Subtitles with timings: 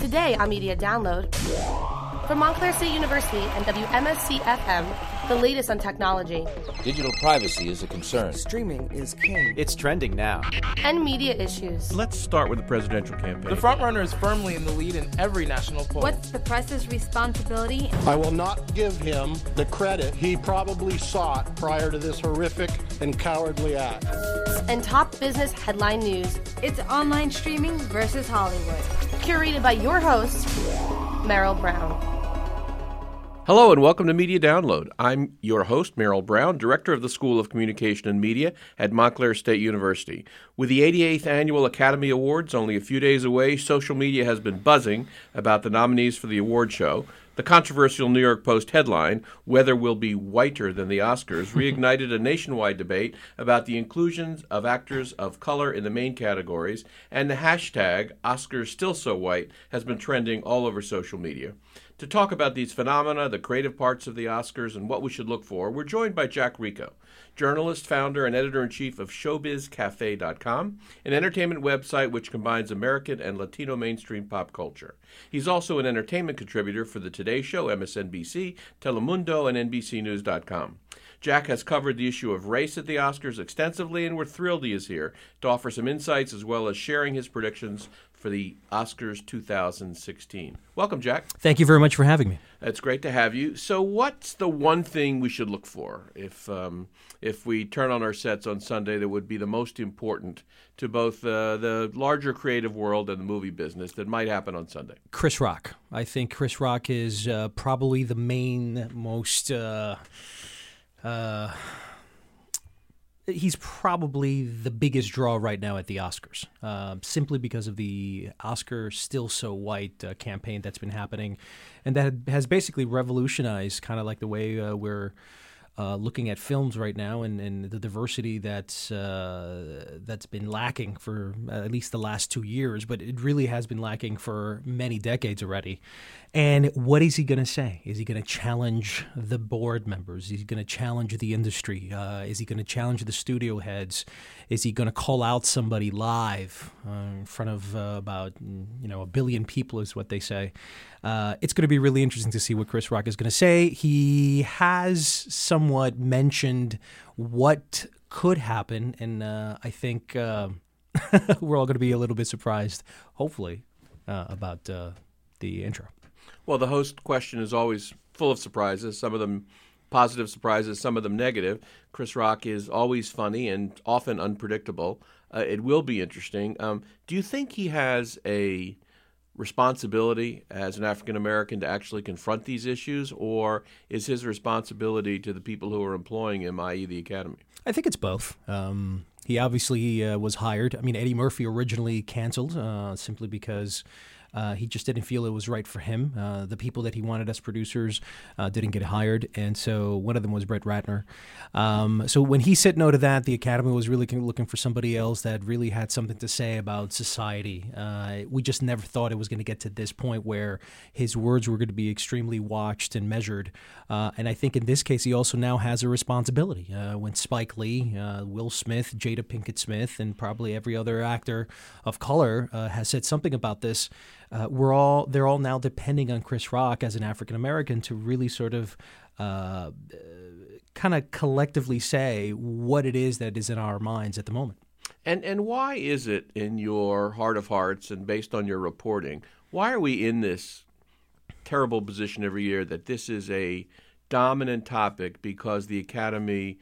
[0.00, 1.32] Today on Media Download,
[2.26, 4.86] from Montclair State University and WMSC FM,
[5.28, 6.46] the latest on technology
[6.82, 8.32] Digital privacy is a concern.
[8.32, 9.52] Streaming is king.
[9.56, 10.40] It's trending now.
[10.84, 11.92] and media issues.
[11.94, 13.50] Let's start with the presidential campaign.
[13.54, 16.02] The frontrunner is firmly in the lead in every national poll.
[16.02, 17.90] What's the press's responsibility?
[18.06, 22.70] I will not give him the credit he probably sought prior to this horrific
[23.00, 24.06] and cowardly act.
[24.68, 28.82] and top business headline news, It's online streaming versus Hollywood.
[29.20, 30.46] curated by your host,
[31.26, 32.17] Merrill Brown.
[33.48, 34.90] Hello and welcome to Media Download.
[34.98, 39.32] I'm your host, Merrill Brown, Director of the School of Communication and Media at Montclair
[39.32, 40.26] State University.
[40.58, 44.58] With the 88th Annual Academy Awards only a few days away, social media has been
[44.58, 47.06] buzzing about the nominees for the award show.
[47.36, 52.18] The controversial New York Post headline, Weather Will Be Whiter Than the Oscars, reignited a
[52.18, 57.36] nationwide debate about the inclusions of actors of color in the main categories, and the
[57.36, 61.54] hashtag Oscars Still So White has been trending all over social media.
[61.98, 65.28] To talk about these phenomena, the creative parts of the Oscars, and what we should
[65.28, 66.92] look for, we're joined by Jack Rico,
[67.34, 73.36] journalist, founder, and editor in chief of ShowBizCafe.com, an entertainment website which combines American and
[73.36, 74.94] Latino mainstream pop culture.
[75.28, 80.78] He's also an entertainment contributor for The Today Show, MSNBC, Telemundo, and NBCNews.com.
[81.20, 84.72] Jack has covered the issue of race at the Oscars extensively, and we're thrilled he
[84.72, 89.24] is here to offer some insights as well as sharing his predictions for the Oscars
[89.24, 90.58] 2016.
[90.74, 91.26] Welcome, Jack.
[91.38, 92.38] Thank you very much for having me.
[92.60, 93.56] It's great to have you.
[93.56, 96.88] So, what's the one thing we should look for if um,
[97.20, 100.42] if we turn on our sets on Sunday that would be the most important
[100.76, 104.68] to both uh, the larger creative world and the movie business that might happen on
[104.68, 104.94] Sunday?
[105.12, 105.74] Chris Rock.
[105.92, 109.50] I think Chris Rock is uh, probably the main, most.
[109.50, 109.96] Uh,
[111.04, 111.52] uh,
[113.26, 118.30] he's probably the biggest draw right now at the Oscars, uh, simply because of the
[118.40, 121.36] Oscar Still So White uh, campaign that's been happening,
[121.84, 125.12] and that has basically revolutionized kind of like the way uh, we're.
[125.78, 130.96] Uh, looking at films right now and, and the diversity that's uh, that's been lacking
[130.96, 134.98] for at least the last two years, but it really has been lacking for many
[134.98, 135.80] decades already.
[136.34, 137.80] And what is he going to say?
[137.84, 140.30] Is he going to challenge the board members?
[140.30, 141.90] Is he going to challenge the industry?
[141.90, 144.04] Uh, is he going to challenge the studio heads?
[144.50, 148.88] Is he going to call out somebody live uh, in front of uh, about you
[148.88, 149.80] know a billion people?
[149.80, 150.52] Is what they say.
[151.02, 153.30] Uh, it's going to be really interesting to see what Chris Rock is going to
[153.30, 153.70] say.
[153.70, 155.06] He has
[155.68, 156.78] somewhat mentioned
[157.16, 160.48] what could happen, and uh, I think uh,
[161.42, 162.82] we're all going to be a little bit surprised,
[163.14, 163.64] hopefully,
[164.06, 164.92] uh, about uh,
[165.40, 165.88] the intro.
[166.46, 169.44] Well, the host question is always full of surprises, some of them
[169.90, 171.60] positive surprises, some of them negative.
[171.92, 175.02] Chris Rock is always funny and often unpredictable.
[175.34, 176.56] Uh, it will be interesting.
[176.60, 178.78] Um, do you think he has a
[179.38, 185.32] responsibility as an African American to actually confront these issues, or is his responsibility to
[185.32, 187.38] the people who are employing him, i.e., the Academy?
[187.64, 188.36] I think it's both.
[188.46, 190.74] Um, he obviously uh, was hired.
[190.74, 193.84] I mean, Eddie Murphy originally canceled uh, simply because.
[194.34, 196.12] Uh, he just didn't feel it was right for him.
[196.18, 198.00] Uh, the people that he wanted as producers
[198.38, 201.04] uh, didn't get hired, and so one of them was Brett Ratner.
[201.54, 204.96] Um, so when he said no to that, the Academy was really looking for somebody
[204.96, 207.72] else that really had something to say about society.
[207.76, 210.60] Uh, we just never thought it was going to get to this point where
[210.92, 213.50] his words were going to be extremely watched and measured.
[213.88, 216.64] Uh, and I think in this case, he also now has a responsibility.
[216.68, 221.48] When Spike Lee, Will Smith, Jada Pinkett Smith, and probably every other actor
[221.84, 223.88] of color has said something about this
[224.30, 227.94] uh, we're all they're all now depending on Chris Rock as an African American to
[227.94, 228.76] really sort of
[229.18, 229.70] uh,
[230.74, 234.58] kind of collectively say what it is that is in our minds at the moment.
[235.04, 239.22] And and why is it in your heart of hearts and based on your reporting,
[239.50, 240.64] why are we in this
[241.44, 243.66] terrible position every year that this is a
[244.08, 246.58] dominant topic because the Academy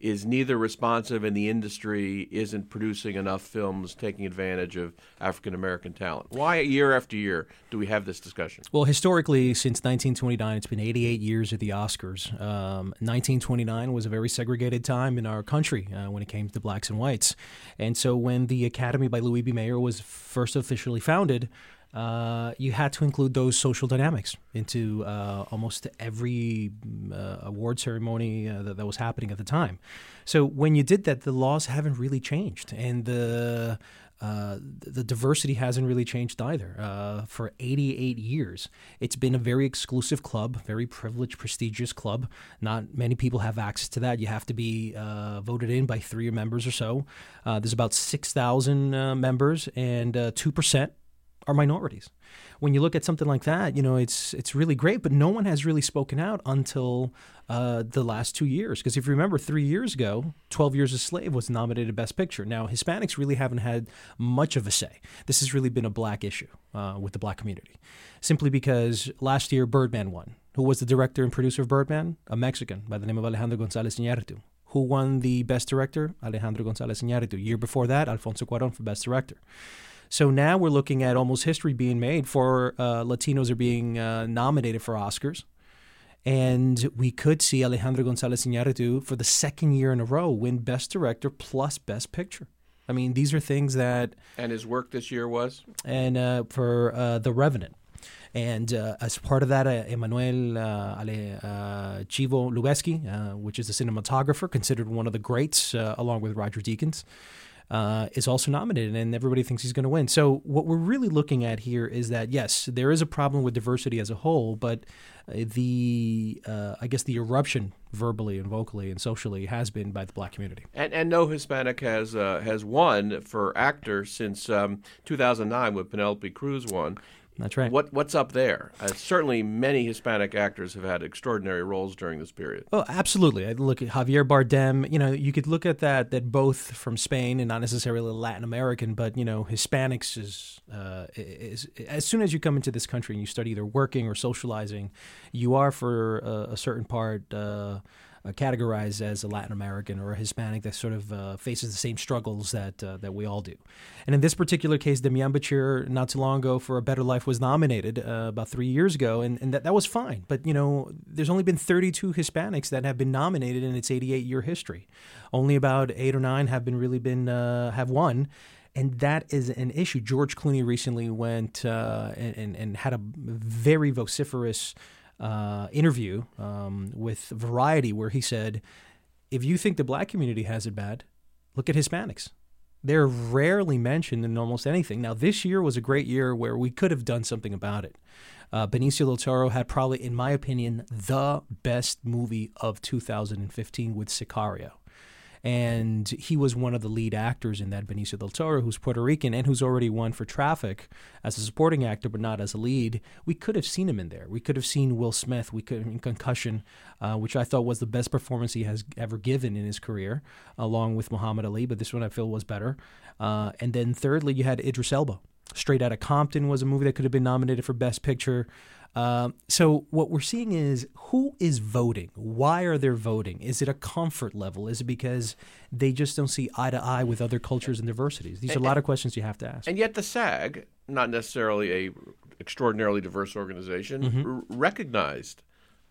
[0.00, 5.92] is neither responsive and the industry isn't producing enough films taking advantage of African American
[5.92, 6.26] talent.
[6.30, 8.64] Why year after year do we have this discussion?
[8.72, 12.32] Well, historically, since 1929, it's been 88 years at the Oscars.
[12.40, 16.60] Um, 1929 was a very segregated time in our country uh, when it came to
[16.60, 17.34] blacks and whites.
[17.78, 19.52] And so when the Academy by Louis B.
[19.52, 21.48] Mayer was first officially founded,
[21.96, 26.70] uh, you had to include those social dynamics into uh, almost every
[27.10, 29.78] uh, award ceremony uh, that, that, was happening at the time.
[30.26, 33.78] So when you did that, the laws haven't really changed, and the
[34.20, 37.24] uh, the diversity hasn't really changed either.
[37.28, 38.68] For 88 years,
[39.00, 42.26] it's been a very exclusive club, very privileged, prestigious club.
[42.60, 44.18] Not many people have access to that.
[44.18, 44.94] You have to be
[45.42, 47.06] voted in by three members or so.
[47.44, 50.90] There's about 6,000 uh, members, and uh, 2%
[51.46, 52.10] are minorities.
[52.58, 55.28] When you look at something like that, you know it's it's really great, but no
[55.28, 57.12] one has really spoken out until
[57.48, 58.80] uh, the last two years.
[58.80, 62.44] Because if you remember, three years ago, Twelve Years a Slave was nominated Best Picture.
[62.44, 63.88] Now Hispanics really haven't had
[64.18, 65.00] much of a say.
[65.26, 67.76] This has really been a black issue uh, with the black community,
[68.20, 70.34] simply because last year Birdman won.
[70.56, 72.16] Who was the director and producer of Birdman?
[72.28, 74.40] A Mexican by the name of Alejandro González Iñárritu.
[74.70, 76.14] Who won the Best Director?
[76.22, 77.42] Alejandro González Iñárritu.
[77.42, 79.36] Year before that, Alfonso Cuarón for Best Director.
[80.08, 84.26] So now we're looking at almost history being made for uh, Latinos are being uh,
[84.26, 85.44] nominated for Oscars.
[86.24, 90.58] And we could see Alejandro González Iñárritu for the second year in a row win
[90.58, 92.48] Best Director plus Best Picture.
[92.88, 94.14] I mean, these are things that.
[94.36, 95.64] And his work this year was?
[95.84, 97.76] And uh, for uh, The Revenant.
[98.34, 103.58] And uh, as part of that, uh, Emmanuel uh, Ale, uh, Chivo Lubezki, uh, which
[103.58, 107.04] is a cinematographer, considered one of the greats, uh, along with Roger Deakins,
[107.70, 110.08] uh, is also nominated, and everybody thinks he's going to win.
[110.08, 113.54] So what we're really looking at here is that yes, there is a problem with
[113.54, 114.84] diversity as a whole, but
[115.28, 120.04] uh, the uh, I guess the eruption verbally and vocally and socially has been by
[120.04, 120.64] the black community.
[120.74, 126.30] And and no Hispanic has uh, has won for actor since um, 2009 when Penelope
[126.30, 126.98] Cruz won.
[127.38, 127.70] That's right.
[127.70, 128.72] What what's up there?
[128.80, 132.64] Uh, certainly, many Hispanic actors have had extraordinary roles during this period.
[132.72, 133.46] Oh, absolutely.
[133.46, 134.90] I look at Javier Bardem.
[134.90, 138.44] You know, you could look at that that both from Spain and not necessarily Latin
[138.44, 142.86] American, but you know, Hispanics is uh, is as soon as you come into this
[142.86, 144.90] country and you start either working or socializing,
[145.32, 147.32] you are for a, a certain part.
[147.32, 147.80] Uh,
[148.26, 151.78] uh, categorized as a Latin American or a Hispanic that sort of uh, faces the
[151.78, 153.54] same struggles that uh, that we all do.
[154.06, 157.26] And in this particular case, Demian Bichir, not too long ago, for A Better Life
[157.26, 160.24] was nominated uh, about three years ago, and, and that, that was fine.
[160.28, 164.24] But, you know, there's only been 32 Hispanics that have been nominated in its 88
[164.24, 164.88] year history.
[165.32, 168.28] Only about eight or nine have been really been, uh, have won
[168.76, 170.00] and that is an issue.
[170.00, 174.74] George Clooney recently went uh, and, and, had a very vociferous
[175.18, 178.62] uh, interview um, with Variety where he said,
[179.30, 181.04] if you think the black community has it bad,
[181.54, 182.30] look at Hispanics.
[182.84, 185.00] They're rarely mentioned in almost anything.
[185.00, 187.96] Now, this year was a great year where we could have done something about it.
[188.52, 194.08] Uh, Benicio del Toro had probably, in my opinion, the best movie of 2015 with
[194.08, 194.72] Sicario
[195.46, 199.00] and he was one of the lead actors in that Benicio del Toro, who's Puerto
[199.00, 200.88] Rican and who's already won for Traffic
[201.22, 203.00] as a supporting actor, but not as a lead.
[203.24, 204.26] We could have seen him in there.
[204.28, 205.52] We could have seen Will Smith.
[205.52, 206.64] We could in Concussion,
[207.00, 210.20] uh, which I thought was the best performance he has ever given in his career,
[210.58, 211.64] along with Muhammad Ali.
[211.64, 212.76] But this one I feel was better.
[213.20, 215.20] Uh, and then thirdly, you had Idris Elba.
[215.54, 218.48] Straight Outta Compton was a movie that could have been nominated for Best Picture.
[218.96, 222.10] Uh, so what we're seeing is who is voting?
[222.14, 223.40] Why are they voting?
[223.42, 224.66] Is it a comfort level?
[224.68, 225.36] Is it because
[225.70, 228.40] they just don't see eye to eye with other cultures and diversities?
[228.40, 229.68] These are a lot of questions you have to ask.
[229.68, 231.90] And yet, the SAG, not necessarily a
[232.40, 234.30] extraordinarily diverse organization, Mm-hmm.
[234.30, 235.42] r- recognized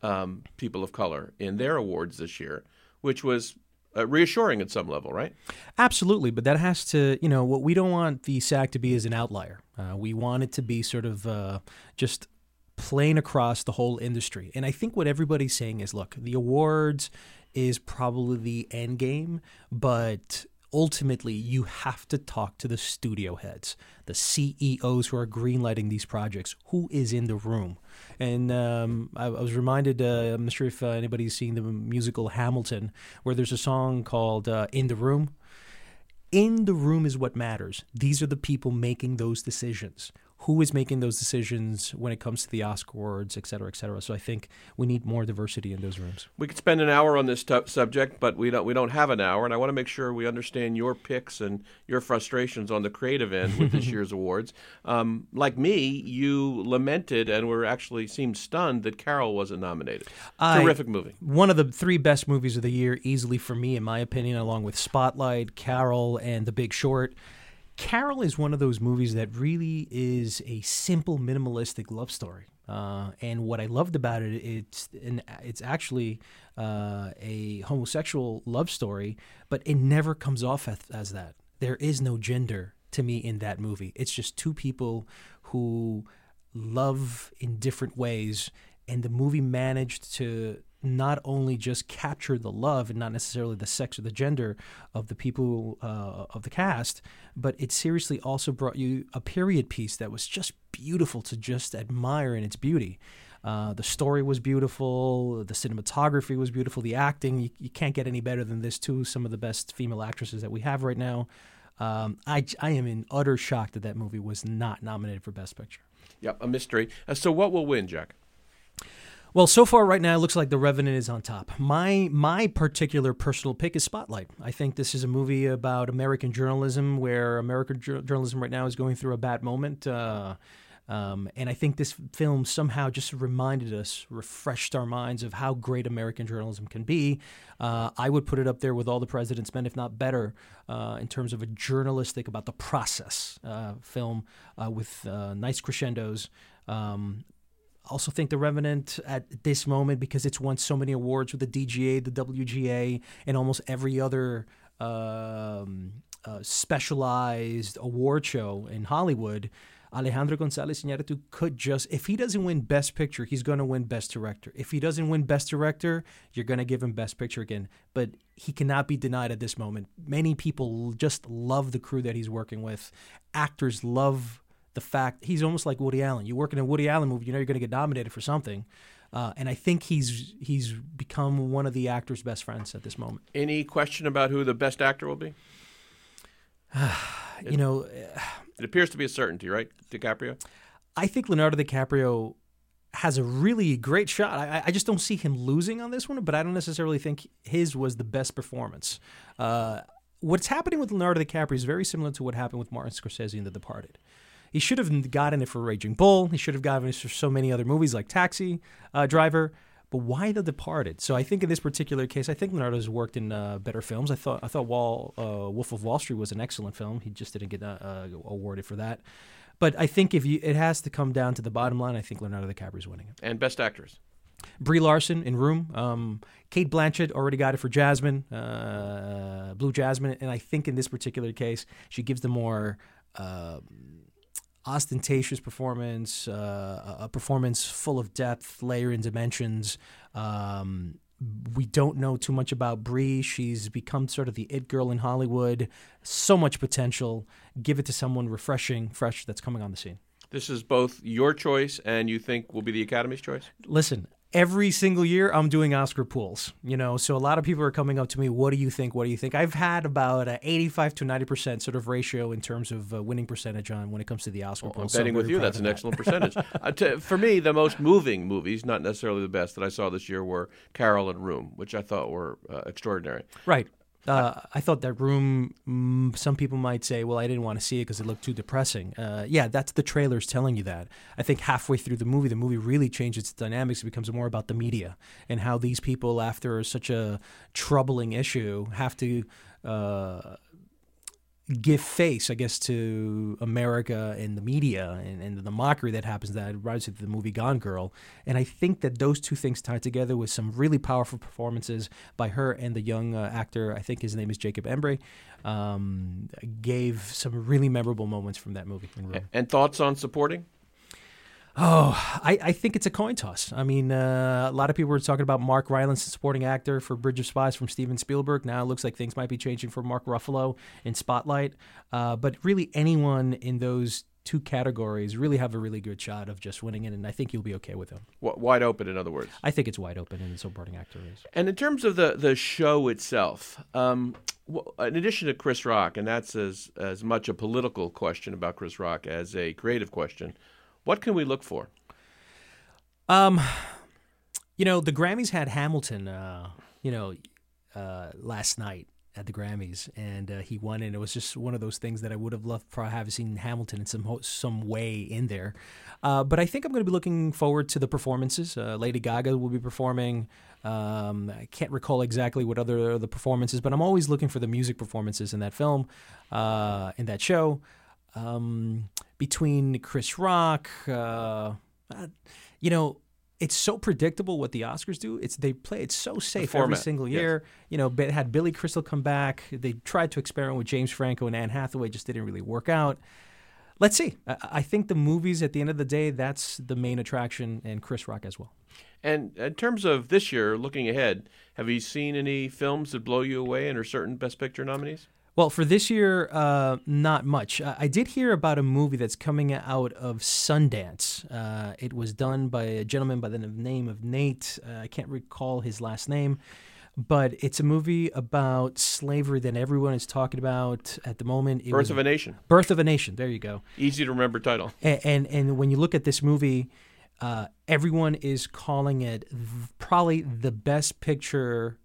[0.03, 2.63] um, people of color in their awards this year,
[3.01, 3.55] which was
[3.97, 5.33] uh, reassuring at some level, right?
[5.77, 8.93] Absolutely, but that has to, you know, what we don't want the SAG to be
[8.93, 9.59] is an outlier.
[9.77, 11.59] Uh, we want it to be sort of uh,
[11.97, 12.27] just
[12.77, 14.51] plain across the whole industry.
[14.53, 17.09] And I think what everybody's saying is look, the awards
[17.53, 19.41] is probably the end game,
[19.71, 20.45] but
[20.75, 23.77] ultimately you have to talk to the studio heads,
[24.07, 26.55] the CEOs who are greenlighting these projects.
[26.67, 27.77] Who is in the room?
[28.19, 31.61] And um, I, I was reminded, uh, I'm not sure if uh, anybody's seen the
[31.61, 32.91] musical Hamilton,
[33.23, 35.29] where there's a song called uh, In the Room.
[36.31, 37.85] In the room is what matters.
[37.93, 40.11] These are the people making those decisions.
[40.45, 43.75] Who is making those decisions when it comes to the Oscar awards, et cetera, et
[43.75, 44.01] cetera.
[44.01, 44.47] So I think
[44.77, 46.27] we need more diversity in those rooms.
[46.37, 48.65] We could spend an hour on this tu subject, but we don't.
[48.65, 51.41] We don't have an hour, and I want to make sure we understand your picks
[51.41, 54.53] and your frustrations on the creative end with this year's awards.
[54.85, 60.07] Um, like me, you lamented and were actually seemed stunned that Carol wasn't nominated.
[60.37, 61.15] I- Terrific movie.
[61.19, 64.37] One of the three best movies of the year, easily for me, in my opinion,
[64.37, 67.13] along with Spotlight, Carol, and The Big Short.
[67.77, 72.45] Carol is one of those movies that really is a simple, minimalistic love story.
[72.67, 76.19] Uh, and what I loved about it, it's an, it's actually
[76.57, 79.17] uh, a homosexual love story,
[79.49, 81.35] but it never comes off as, as that.
[81.59, 83.91] There is no gender to me in that movie.
[83.95, 85.07] It's just two people
[85.43, 86.05] who
[86.53, 88.49] love in different ways,
[88.87, 93.65] and the movie managed to not only just capture the love and not necessarily the
[93.65, 94.55] sex or the gender
[94.93, 97.01] of the people uh, of the cast,
[97.35, 101.75] but it seriously also brought you a period piece that was just beautiful to just
[101.75, 102.99] admire in its beauty.
[103.43, 105.43] Uh, the story was beautiful.
[105.43, 106.81] The cinematography was beautiful.
[106.81, 109.03] The acting, you, you, can't get any better than this, too.
[109.03, 111.27] Some of the best female actresses that we have right now.
[111.79, 115.55] Um, I, I am in utter shock that that movie was not nominated for Best
[115.55, 115.81] Picture.
[116.21, 116.89] Yep, a mystery.
[117.07, 118.15] Uh, so, what will win, Jack?
[119.35, 121.51] Well, so far right now, it looks like The Revenant is on top.
[121.59, 124.29] My my particular personal pick is Spotlight.
[124.41, 128.77] I think this is a movie about American journalism, where American journalism right now is
[128.77, 129.87] going through a bad moment.
[129.87, 130.35] Uh,
[130.87, 135.53] um, and I think this film somehow just reminded us, refreshed our minds of how
[135.53, 137.19] great American journalism can be.
[137.59, 140.33] Uh, I would put it up there with All the President's Men, if not better,
[140.69, 144.23] uh, in terms of a journalistic about the process uh, film
[144.57, 146.29] uh, with uh, nice crescendos.
[146.69, 147.25] Um,
[147.89, 151.47] also think The Revenant at this moment because it's won so many awards with the
[151.47, 154.45] DGA, the WGA, and almost every other
[154.79, 159.49] um, uh, specialized award show in Hollywood.
[159.93, 163.83] Alejandro Gonzalez Iñárritu could just, if he doesn't win Best Picture, he's going to win
[163.83, 164.51] Best Director.
[164.53, 167.69] If he doesn't win Best Director, you're going to give him Best Picture again.
[167.93, 169.87] But he cannot be denied at this moment.
[170.05, 172.91] Many people just love the crew that he's working with.
[173.33, 174.41] Actors love
[174.75, 176.25] the fact he's almost like Woody Allen.
[176.25, 178.21] You work in a Woody Allen movie, you know you're going to get nominated for
[178.21, 178.65] something.
[179.11, 182.97] Uh, and I think he's he's become one of the actor's best friends at this
[182.97, 183.21] moment.
[183.33, 185.33] Any question about who the best actor will be?
[187.43, 187.87] you know,
[188.57, 189.69] it appears to be a certainty, right?
[189.89, 190.39] DiCaprio.
[190.97, 192.35] I think Leonardo DiCaprio
[192.95, 194.31] has a really great shot.
[194.31, 197.27] I, I, just don't see him losing on this one, but I don't necessarily think
[197.43, 199.01] his was the best performance.
[199.37, 199.81] Uh,
[200.21, 203.43] what's happening with Leonardo DiCaprio is very similar to what happened with Martin Scorsese in
[203.43, 203.97] The Departed.
[204.51, 206.27] He should have gotten it for Raging Bull.
[206.27, 208.61] He should have gotten it for so many other movies like Taxi
[208.93, 209.53] uh, Driver.
[209.91, 210.99] But why The Departed?
[210.99, 214.11] So I think in this particular case, I think Leonardo's worked in uh, better films.
[214.11, 217.01] I thought I thought Wall, uh, Wolf of Wall Street was an excellent film.
[217.01, 219.01] He just didn't get uh, uh, awarded for that.
[219.59, 222.01] But I think if you, it has to come down to the bottom line, I
[222.01, 223.19] think Leonardo DiCaprio's winning it.
[223.23, 223.99] And Best Actress.
[224.59, 225.71] Brie Larson in Room.
[225.73, 230.75] Um, Cate Blanchett already got it for Jasmine, uh, Blue Jasmine, and I think in
[230.75, 232.77] this particular case, she gives the more
[233.15, 233.59] uh,
[234.65, 239.77] ostentatious performance, uh, a performance full of depth, layer, and dimensions.
[240.13, 240.99] Um,
[241.53, 243.21] we don't know too much about Brie.
[243.21, 245.69] She's become sort of the it girl in Hollywood.
[246.03, 247.27] So much potential.
[247.61, 249.99] Give it to someone refreshing, fresh that's coming on the scene.
[250.31, 253.49] This is both your choice and you think will be the Academy's choice?
[253.65, 256.97] Listen, every single year I'm doing Oscar pools, you know.
[256.97, 258.93] So a lot of people are coming up to me, "What do you think?
[258.93, 262.31] What do you think?" I've had about a 85 to 90 percent sort of ratio
[262.31, 264.87] in terms of uh, winning percentage on when it comes to the Oscar well, I'm
[264.87, 265.39] betting so with you.
[265.39, 265.71] That's an that.
[265.71, 266.35] excellent percentage.
[266.37, 269.89] uh, to, for me, the most moving movies, not necessarily the best that I saw
[269.89, 273.23] this year, were Carol and Room, which I thought were uh, extraordinary.
[273.45, 273.67] Right.
[274.07, 275.53] Uh, I thought that room.
[275.67, 278.23] Mm, some people might say, "Well, I didn't want to see it because it looked
[278.23, 280.87] too depressing." Uh, yeah, that's the trailers telling you that.
[281.17, 283.81] I think halfway through the movie, the movie really changes its dynamics.
[283.81, 284.95] It becomes more about the media
[285.27, 287.19] and how these people, after such a
[287.53, 289.23] troubling issue, have to
[289.63, 290.35] uh,
[291.61, 296.33] give face, I guess, to America and the media and, and the mockery that happens
[296.33, 297.93] that rises to the movie Gone Girl.
[298.25, 302.29] And I think that those two things tied together with some really powerful performances by
[302.29, 304.99] her and the young uh, actor, I think his name is Jacob Embrey,
[305.43, 306.29] um,
[306.61, 308.89] gave some really memorable moments from that movie.
[309.31, 310.45] And thoughts on supporting?
[311.57, 313.53] Oh, I, I think it's a coin toss.
[313.53, 316.97] I mean, uh, a lot of people were talking about Mark Rylance, supporting actor for
[316.97, 318.45] Bridge of Spies from Steven Spielberg.
[318.45, 321.53] Now it looks like things might be changing for Mark Ruffalo in Spotlight.
[321.93, 326.39] Uh, but really, anyone in those two categories really have a really good shot of
[326.39, 328.01] just winning it, and I think you'll be okay with them.
[328.19, 329.31] wide open, in other words.
[329.43, 331.23] I think it's wide open in the supporting actor race.
[331.33, 334.15] And in terms of the the show itself, um,
[334.79, 338.77] in addition to Chris Rock, and that's as as much a political question about Chris
[338.77, 340.35] Rock as a creative question.
[340.85, 341.69] What can we look for?
[343.09, 343.41] Um,
[344.55, 346.07] you know, the Grammys had Hamilton.
[346.07, 346.51] Uh,
[346.81, 347.15] you know,
[347.75, 348.87] uh, last night
[349.17, 350.83] at the Grammys, and uh, he won.
[350.83, 353.11] And it was just one of those things that I would have loved to have
[353.11, 355.55] seen Hamilton in some some way in there.
[356.03, 358.55] Uh, but I think I'm going to be looking forward to the performances.
[358.55, 360.27] Uh, Lady Gaga will be performing.
[360.63, 364.47] Um, I can't recall exactly what other the performances, but I'm always looking for the
[364.47, 365.87] music performances in that film,
[366.31, 367.61] uh, in that show
[368.15, 371.53] um, between Chris Rock, uh,
[371.93, 372.07] uh,
[372.59, 372.97] you know,
[373.39, 375.17] it's so predictable what the Oscars do.
[375.17, 377.43] It's they play it so safe every single year.
[377.43, 377.51] Yes.
[377.69, 379.43] You know, had Billy Crystal come back.
[379.51, 382.97] They tried to experiment with James Franco and Anne Hathaway, just didn't really work out.
[383.79, 384.15] let's see.
[384.25, 387.61] I, I think the movies, at the end of the day, that's the main attraction,
[387.65, 388.53] and Chris Rock as well.
[389.03, 393.21] And in terms of this year, looking ahead, have you seen any films that blow
[393.21, 395.07] you away and are certain Best Picture nominees?
[395.35, 397.59] Well, for this year, uh, not much.
[397.59, 401.29] I, I did hear about a movie that's coming out of Sundance.
[401.29, 404.57] Uh, it was done by a gentleman by the name of Nate.
[404.65, 406.39] Uh, I can't recall his last name,
[406.95, 411.63] but it's a movie about slavery that everyone is talking about at the moment.
[411.65, 412.37] It Birth of a Nation.
[412.47, 413.17] Birth of a Nation.
[413.17, 413.61] There you go.
[413.77, 414.71] Easy to remember title.
[414.81, 416.69] And and, and when you look at this movie,
[417.19, 419.41] uh, everyone is calling it th-
[419.79, 421.77] probably the best picture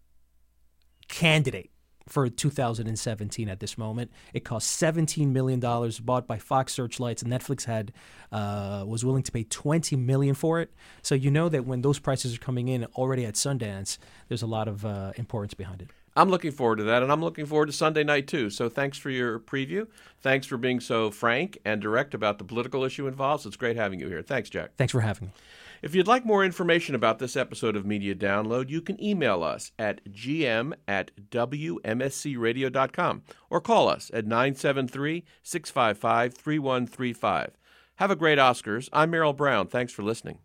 [1.09, 1.70] candidate
[2.09, 4.11] for 2017 at this moment.
[4.35, 7.93] It cost 17 million dollars, bought by Fox Searchlights, and Netflix had
[8.33, 10.73] uh, was willing to pay 20 million for it.
[11.03, 14.47] So you know that when those prices are coming in already at Sundance, there's a
[14.47, 15.91] lot of uh, importance behind it.
[16.17, 18.51] I'm looking forward to that, and I'm looking forward to Sunday night too.
[18.51, 19.87] So thanks for your preview.
[20.21, 23.47] Thanks for being so frank and direct about the political issue involved.
[23.47, 24.23] It's great having you here.
[24.23, 24.73] Thanks, Jack.
[24.77, 25.33] Thanks for having me.
[25.83, 29.73] If you'd like more information about this episode of Media Download, you can email us
[29.79, 37.57] at gm at wmscradio.com or call us at 973 655 3135.
[37.97, 38.91] Have a great Oscars.
[38.93, 39.69] I'm Merrill Brown.
[39.69, 40.41] Thanks for listening.